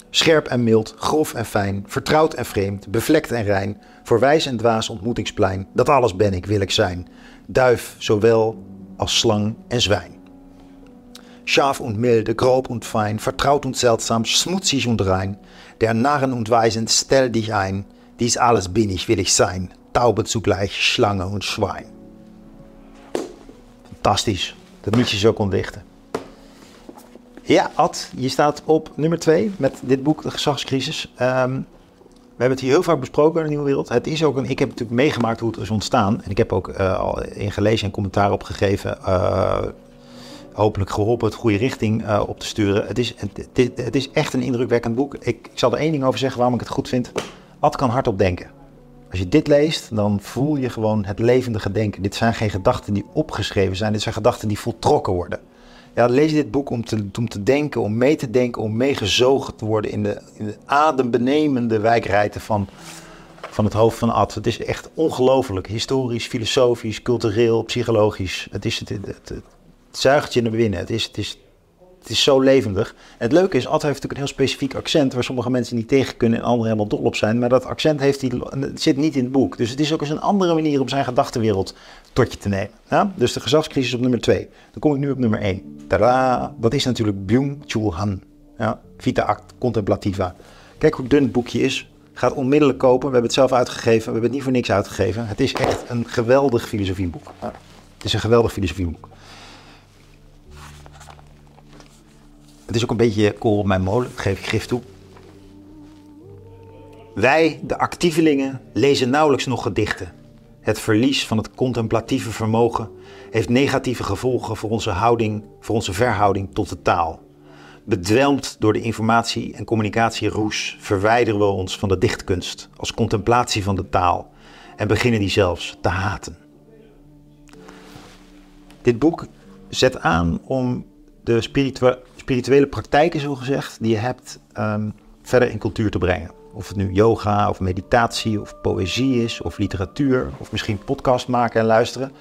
Scherp 0.09 0.47
en 0.47 0.63
mild, 0.63 0.93
grof 0.97 1.33
en 1.33 1.45
fijn, 1.45 1.83
vertrouwd 1.87 2.33
en 2.33 2.45
vreemd, 2.45 2.87
bevlekt 2.87 3.31
en 3.31 3.43
rein, 3.43 3.81
voor 4.03 4.19
wijs 4.19 4.45
en 4.45 4.57
dwaas 4.57 4.89
ontmoetingsplein, 4.89 5.67
dat 5.73 5.89
alles 5.89 6.15
ben 6.15 6.33
ik, 6.33 6.45
wil 6.45 6.61
ik 6.61 6.71
zijn. 6.71 7.07
Duif 7.47 7.95
zowel 7.97 8.63
als 8.97 9.19
slang 9.19 9.55
en 9.67 9.81
zwijn. 9.81 10.14
Scharf 11.45 11.79
und 11.79 11.97
milde, 11.97 12.35
grob 12.35 12.69
und 12.69 12.85
fein, 12.85 13.19
vertraut 13.19 13.65
und 13.65 13.77
seltsam, 13.77 14.25
schmutzig 14.25 14.87
und 14.87 15.05
rein, 15.05 15.37
der 15.79 15.93
Narren 15.93 16.33
und 16.33 16.49
Weisen 16.49 16.87
stell 16.87 17.29
dich 17.29 17.53
ein, 17.53 17.85
dies 18.19 18.37
alles 18.37 18.69
bin 18.69 18.89
ich, 18.89 19.07
will 19.07 19.19
ich 19.19 19.33
sein, 19.33 19.71
Taube 19.93 20.23
zugleich, 20.23 20.73
Schlange 20.75 21.27
und 21.27 21.43
Schwein. 21.43 21.85
Fantastisch, 23.91 24.55
dat 24.81 24.95
moet 24.95 25.09
je 25.09 25.17
zo 25.17 25.33
kon. 25.33 25.53
Ja, 27.41 27.71
Ad, 27.75 28.09
je 28.15 28.29
staat 28.29 28.61
op 28.65 28.91
nummer 28.95 29.19
twee 29.19 29.51
met 29.57 29.73
dit 29.81 30.03
boek, 30.03 30.21
De 30.21 30.31
Gezagscrisis. 30.31 31.13
Um, 31.21 31.65
we 32.35 32.41
hebben 32.41 32.57
het 32.57 32.59
hier 32.59 32.71
heel 32.71 32.83
vaak 32.83 32.99
besproken 32.99 33.37
in 33.37 33.43
de 33.43 33.49
Nieuwe 33.49 33.65
Wereld. 33.65 33.89
Het 33.89 34.07
is 34.07 34.23
ook 34.23 34.37
een, 34.37 34.49
ik 34.49 34.59
heb 34.59 34.69
natuurlijk 34.69 34.97
meegemaakt 34.97 35.39
hoe 35.39 35.51
het 35.51 35.59
is 35.59 35.69
ontstaan. 35.69 36.21
En 36.23 36.31
ik 36.31 36.37
heb 36.37 36.53
ook 36.53 36.67
uh, 36.67 36.99
al 36.99 37.23
in 37.23 37.51
gelezen 37.51 37.85
en 37.85 37.91
commentaar 37.91 38.31
op 38.31 38.43
gegeven. 38.43 38.97
Uh, 39.07 39.57
hopelijk 40.55 40.89
geholpen 40.89 41.27
het 41.27 41.35
goede 41.35 41.57
richting 41.57 42.01
uh, 42.01 42.23
op 42.27 42.39
te 42.39 42.45
sturen. 42.45 42.87
Het 42.87 42.99
is, 42.99 43.15
het, 43.75 43.95
is 43.95 44.11
echt 44.11 44.33
een 44.33 44.41
indrukwekkend 44.41 44.95
boek. 44.95 45.15
Ik, 45.15 45.25
ik 45.25 45.49
zal 45.53 45.71
er 45.71 45.77
één 45.77 45.91
ding 45.91 46.03
over 46.03 46.19
zeggen 46.19 46.37
waarom 46.37 46.55
ik 46.55 46.63
het 46.65 46.73
goed 46.73 46.89
vind. 46.89 47.11
Ad 47.59 47.75
kan 47.75 47.89
hardop 47.89 48.17
denken. 48.17 48.51
Als 49.09 49.19
je 49.19 49.29
dit 49.29 49.47
leest, 49.47 49.95
dan 49.95 50.19
voel 50.21 50.55
je 50.55 50.69
gewoon 50.69 51.05
het 51.05 51.19
levendige 51.19 51.71
denken. 51.71 52.01
Dit 52.01 52.15
zijn 52.15 52.33
geen 52.33 52.49
gedachten 52.49 52.93
die 52.93 53.05
opgeschreven 53.13 53.75
zijn. 53.75 53.91
Dit 53.91 54.01
zijn 54.01 54.15
gedachten 54.15 54.47
die 54.47 54.59
voltrokken 54.59 55.13
worden 55.13 55.39
ja, 55.95 56.05
lees 56.05 56.31
dit 56.31 56.51
boek 56.51 56.69
om 56.69 56.85
te, 56.85 57.05
om 57.19 57.29
te 57.29 57.43
denken, 57.43 57.81
om 57.81 57.97
mee 57.97 58.15
te 58.15 58.29
denken, 58.29 58.61
om 58.61 58.77
meegezogen 58.77 59.55
te 59.55 59.65
worden 59.65 59.91
in 59.91 60.03
de, 60.03 60.21
in 60.33 60.45
de 60.45 60.57
adembenemende 60.65 61.79
wijkrijten 61.79 62.41
van, 62.41 62.67
van 63.49 63.65
het 63.65 63.73
hoofd 63.73 63.97
van 63.97 64.13
Ad. 64.13 64.33
Het 64.33 64.47
is 64.47 64.59
echt 64.59 64.89
ongelooflijk. 64.93 65.67
Historisch, 65.67 66.27
filosofisch, 66.27 67.01
cultureel, 67.01 67.63
psychologisch. 67.63 68.47
Het, 68.51 68.65
is, 68.65 68.79
het, 68.79 68.89
het, 68.89 69.05
het, 69.05 69.41
het 69.95 70.03
zuigt 70.03 70.33
je 70.33 70.41
naar 70.41 70.51
binnen. 70.51 70.79
Het 70.79 70.89
is, 70.89 71.03
het 71.03 71.17
is, 71.17 71.39
het 71.99 72.09
is 72.09 72.23
zo 72.23 72.39
levendig. 72.39 72.89
En 72.89 73.15
het 73.17 73.31
leuke 73.31 73.57
is, 73.57 73.67
Ad 73.67 73.81
heeft 73.81 73.93
natuurlijk 73.93 74.11
een 74.11 74.17
heel 74.17 74.27
specifiek 74.27 74.75
accent... 74.75 75.13
waar 75.13 75.23
sommige 75.23 75.49
mensen 75.49 75.75
niet 75.75 75.87
tegen 75.87 76.17
kunnen 76.17 76.39
en 76.39 76.45
anderen 76.45 76.65
helemaal 76.65 76.87
dol 76.87 76.99
op 76.99 77.15
zijn. 77.15 77.39
Maar 77.39 77.49
dat 77.49 77.65
accent 77.65 77.99
heeft 77.99 78.21
hij, 78.21 78.31
zit 78.75 78.97
niet 78.97 79.15
in 79.15 79.23
het 79.23 79.31
boek. 79.31 79.57
Dus 79.57 79.69
het 79.69 79.79
is 79.79 79.93
ook 79.93 80.01
eens 80.01 80.09
een 80.09 80.21
andere 80.21 80.53
manier 80.53 80.81
om 80.81 80.89
zijn 80.89 81.05
gedachtenwereld 81.05 81.75
tot 82.13 82.31
je 82.31 82.37
te 82.37 82.49
nemen. 82.49 82.69
Ja? 82.89 83.13
Dus 83.15 83.33
de 83.33 83.39
gezagscrisis 83.39 83.93
op 83.93 83.99
nummer 83.99 84.21
2. 84.21 84.47
Dan 84.71 84.79
kom 84.79 84.93
ik 84.93 84.99
nu 84.99 85.11
op 85.11 85.17
nummer 85.17 85.39
1. 85.39 85.85
Tada! 85.87 86.53
Dat 86.57 86.73
is 86.73 86.85
natuurlijk 86.85 87.25
Byung-Chul 87.25 87.95
Han. 87.95 88.21
Ja? 88.57 88.81
Vita 88.97 89.21
Act 89.21 89.53
Contemplativa. 89.57 90.35
Kijk 90.77 90.93
hoe 90.93 91.07
dun 91.07 91.23
het 91.23 91.31
boekje 91.31 91.61
is. 91.61 91.89
Gaat 92.13 92.33
onmiddellijk 92.33 92.79
kopen. 92.79 93.07
We 93.07 93.13
hebben 93.13 93.23
het 93.23 93.33
zelf 93.33 93.51
uitgegeven. 93.51 93.97
We 93.97 94.03
hebben 94.03 94.23
het 94.23 94.31
niet 94.31 94.43
voor 94.43 94.51
niks 94.51 94.71
uitgegeven. 94.71 95.27
Het 95.27 95.39
is 95.39 95.53
echt 95.53 95.89
een 95.89 96.07
geweldig 96.07 96.67
filosofieboek. 96.67 97.31
Het 97.97 98.05
is 98.05 98.13
een 98.13 98.19
geweldig 98.19 98.53
filosofieboek. 98.53 99.09
Het 102.65 102.75
is 102.75 102.83
ook 102.83 102.91
een 102.91 102.97
beetje 102.97 103.31
kool 103.31 103.57
op 103.57 103.65
mijn 103.65 103.81
molen, 103.81 104.11
geef 104.15 104.39
ik 104.39 104.45
gif 104.45 104.65
toe. 104.65 104.81
Wij, 107.15 107.59
de 107.63 107.77
actievelingen, 107.77 108.61
lezen 108.73 109.09
nauwelijks 109.09 109.45
nog 109.45 109.61
gedichten. 109.63 110.13
Het 110.61 110.79
verlies 110.79 111.27
van 111.27 111.37
het 111.37 111.51
contemplatieve 111.55 112.31
vermogen 112.31 112.89
heeft 113.31 113.49
negatieve 113.49 114.03
gevolgen 114.03 114.55
voor 114.55 114.69
onze 114.69 114.89
houding, 114.89 115.43
voor 115.59 115.75
onze 115.75 115.93
verhouding 115.93 116.53
tot 116.53 116.69
de 116.69 116.81
taal. 116.81 117.19
Bedwelmd 117.83 118.55
door 118.59 118.73
de 118.73 118.81
informatie- 118.81 119.53
en 119.53 119.65
communicatieroes 119.65 120.77
verwijderen 120.79 121.39
we 121.39 121.45
ons 121.45 121.77
van 121.77 121.89
de 121.89 121.97
dichtkunst 121.97 122.69
als 122.75 122.93
contemplatie 122.93 123.63
van 123.63 123.75
de 123.75 123.89
taal 123.89 124.31
en 124.75 124.87
beginnen 124.87 125.19
die 125.19 125.29
zelfs 125.29 125.77
te 125.81 125.89
haten. 125.89 126.37
Dit 128.81 128.99
boek 128.99 129.25
zet 129.69 129.99
aan 129.99 130.39
om 130.43 130.85
de 131.23 131.41
spirituele 132.25 132.67
praktijken, 132.67 133.19
zo 133.19 133.35
gezegd, 133.35 133.77
die 133.81 133.91
je 133.91 133.97
hebt, 133.97 134.39
um, 134.57 134.93
verder 135.21 135.49
in 135.49 135.57
cultuur 135.57 135.91
te 135.91 135.97
brengen. 135.97 136.31
Of 136.53 136.67
het 136.67 136.77
nu 136.77 136.91
yoga 136.91 137.49
of 137.49 137.59
meditatie 137.59 138.41
of 138.41 138.61
poëzie 138.61 139.23
is 139.23 139.41
of 139.41 139.57
literatuur 139.57 140.29
of 140.37 140.51
misschien 140.51 140.77
podcast 140.77 141.27
maken 141.27 141.59
en 141.59 141.65
luisteren. 141.65 142.11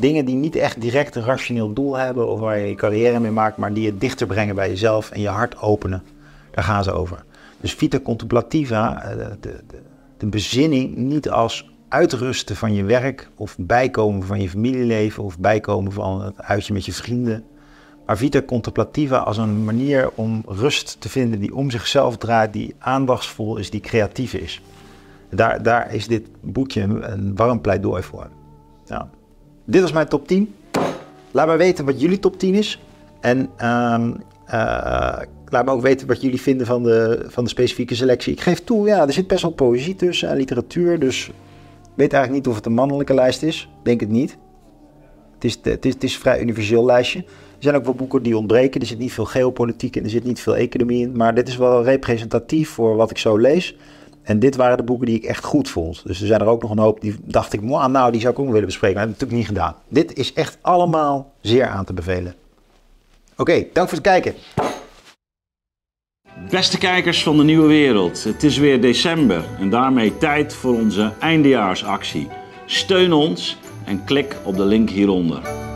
Dingen 0.00 0.24
die 0.24 0.34
niet 0.34 0.56
echt 0.56 0.80
direct 0.80 1.14
een 1.14 1.24
rationeel 1.24 1.72
doel 1.72 1.96
hebben 1.96 2.28
of 2.28 2.40
waar 2.40 2.58
je 2.58 2.66
je 2.66 2.74
carrière 2.74 3.20
mee 3.20 3.30
maakt, 3.30 3.56
maar 3.56 3.72
die 3.72 3.84
je 3.84 3.98
dichter 3.98 4.26
brengen 4.26 4.54
bij 4.54 4.68
jezelf 4.68 5.10
en 5.10 5.20
je 5.20 5.28
hart 5.28 5.60
openen. 5.60 6.02
Daar 6.50 6.64
gaan 6.64 6.84
ze 6.84 6.92
over. 6.92 7.24
Dus 7.60 7.74
vita 7.74 8.00
contemplativa, 8.00 9.02
eh, 9.02 9.16
de, 9.16 9.36
de, 9.40 9.82
de 10.16 10.26
bezinning 10.26 10.96
niet 10.96 11.30
als 11.30 11.70
uitrusten 11.88 12.56
van 12.56 12.74
je 12.74 12.84
werk 12.84 13.28
of 13.36 13.56
bijkomen 13.58 14.26
van 14.26 14.40
je 14.40 14.48
familieleven 14.48 15.22
of 15.22 15.38
bijkomen 15.38 15.92
van 15.92 16.22
het 16.22 16.42
uitje 16.42 16.72
met 16.72 16.84
je 16.84 16.92
vrienden. 16.92 17.44
Maar 18.06 18.16
Vita 18.16 18.42
Contemplativa 18.42 19.16
als 19.18 19.36
een 19.36 19.64
manier 19.64 20.10
om 20.14 20.42
rust 20.46 20.96
te 21.00 21.08
vinden 21.08 21.40
die 21.40 21.54
om 21.54 21.70
zichzelf 21.70 22.16
draait, 22.16 22.52
die 22.52 22.74
aandachtsvol 22.78 23.56
is, 23.56 23.70
die 23.70 23.80
creatief 23.80 24.34
is. 24.34 24.62
Daar, 25.30 25.62
daar 25.62 25.94
is 25.94 26.06
dit 26.06 26.28
boekje 26.40 26.82
een 26.82 27.36
warm 27.36 27.60
pleidooi 27.60 28.02
voor. 28.02 28.28
Ja. 28.84 29.08
Dit 29.64 29.82
was 29.82 29.92
mijn 29.92 30.08
top 30.08 30.26
10. 30.28 30.54
Laat 31.30 31.46
me 31.46 31.56
weten 31.56 31.84
wat 31.84 32.00
jullie 32.00 32.18
top 32.18 32.38
10 32.38 32.54
is. 32.54 32.82
En 33.20 33.50
uh, 33.58 34.06
uh, 34.46 35.18
laat 35.48 35.64
me 35.64 35.70
ook 35.70 35.82
weten 35.82 36.06
wat 36.06 36.20
jullie 36.20 36.40
vinden 36.40 36.66
van 36.66 36.82
de, 36.82 37.24
van 37.28 37.44
de 37.44 37.50
specifieke 37.50 37.94
selectie. 37.94 38.32
Ik 38.32 38.40
geef 38.40 38.64
toe, 38.64 38.86
ja, 38.86 39.06
er 39.06 39.12
zit 39.12 39.26
best 39.26 39.42
wel 39.42 39.50
poëzie 39.50 39.96
tussen 39.96 40.28
en 40.28 40.36
literatuur. 40.36 40.98
Dus 40.98 41.30
weet 41.94 42.12
eigenlijk 42.12 42.32
niet 42.32 42.48
of 42.48 42.54
het 42.54 42.66
een 42.66 42.72
mannelijke 42.72 43.14
lijst 43.14 43.42
is. 43.42 43.68
Denk 43.82 44.00
het 44.00 44.10
niet. 44.10 44.36
Het 45.34 45.44
is, 45.44 45.58
het 45.62 45.84
is, 45.84 45.92
het 45.92 46.04
is 46.04 46.14
een 46.14 46.20
vrij 46.20 46.40
universeel 46.40 46.84
lijstje. 46.84 47.24
Er 47.56 47.70
zijn 47.70 47.74
ook 47.74 47.84
wel 47.84 47.94
boeken 47.94 48.22
die 48.22 48.36
ontbreken. 48.36 48.80
Er 48.80 48.86
zit 48.86 48.98
niet 48.98 49.12
veel 49.12 49.24
geopolitiek 49.24 49.96
in, 49.96 50.04
er 50.04 50.10
zit 50.10 50.24
niet 50.24 50.40
veel 50.40 50.56
economie 50.56 51.02
in. 51.02 51.16
Maar 51.16 51.34
dit 51.34 51.48
is 51.48 51.56
wel 51.56 51.84
representatief 51.84 52.70
voor 52.70 52.96
wat 52.96 53.10
ik 53.10 53.18
zo 53.18 53.36
lees. 53.36 53.76
En 54.22 54.38
dit 54.38 54.56
waren 54.56 54.76
de 54.76 54.82
boeken 54.82 55.06
die 55.06 55.16
ik 55.16 55.24
echt 55.24 55.44
goed 55.44 55.68
vond. 55.68 56.02
Dus 56.06 56.20
er 56.20 56.26
zijn 56.26 56.40
er 56.40 56.46
ook 56.46 56.62
nog 56.62 56.70
een 56.70 56.78
hoop 56.78 57.00
die 57.00 57.16
dacht 57.24 57.52
ik, 57.52 57.62
nou, 57.62 58.12
die 58.12 58.20
zou 58.20 58.32
ik 58.32 58.38
ook 58.38 58.50
willen 58.50 58.64
bespreken. 58.64 58.96
Maar 58.96 59.06
dat 59.06 59.20
heb 59.20 59.28
ik 59.28 59.34
natuurlijk 59.34 59.58
niet 59.58 59.58
gedaan. 59.58 59.82
Dit 59.88 60.18
is 60.18 60.32
echt 60.32 60.58
allemaal 60.60 61.32
zeer 61.40 61.66
aan 61.66 61.84
te 61.84 61.92
bevelen. 61.92 62.34
Oké, 63.36 63.64
dank 63.72 63.88
voor 63.88 63.98
het 63.98 64.06
kijken. 64.06 64.34
Beste 66.50 66.78
kijkers 66.78 67.22
van 67.22 67.36
de 67.36 67.44
Nieuwe 67.44 67.66
Wereld, 67.66 68.24
het 68.24 68.42
is 68.42 68.58
weer 68.58 68.80
december 68.80 69.44
en 69.58 69.70
daarmee 69.70 70.18
tijd 70.18 70.54
voor 70.54 70.74
onze 70.74 71.12
eindejaarsactie. 71.20 72.28
Steun 72.66 73.12
ons 73.12 73.58
en 73.84 74.04
klik 74.04 74.36
op 74.44 74.56
de 74.56 74.64
link 74.64 74.90
hieronder. 74.90 75.73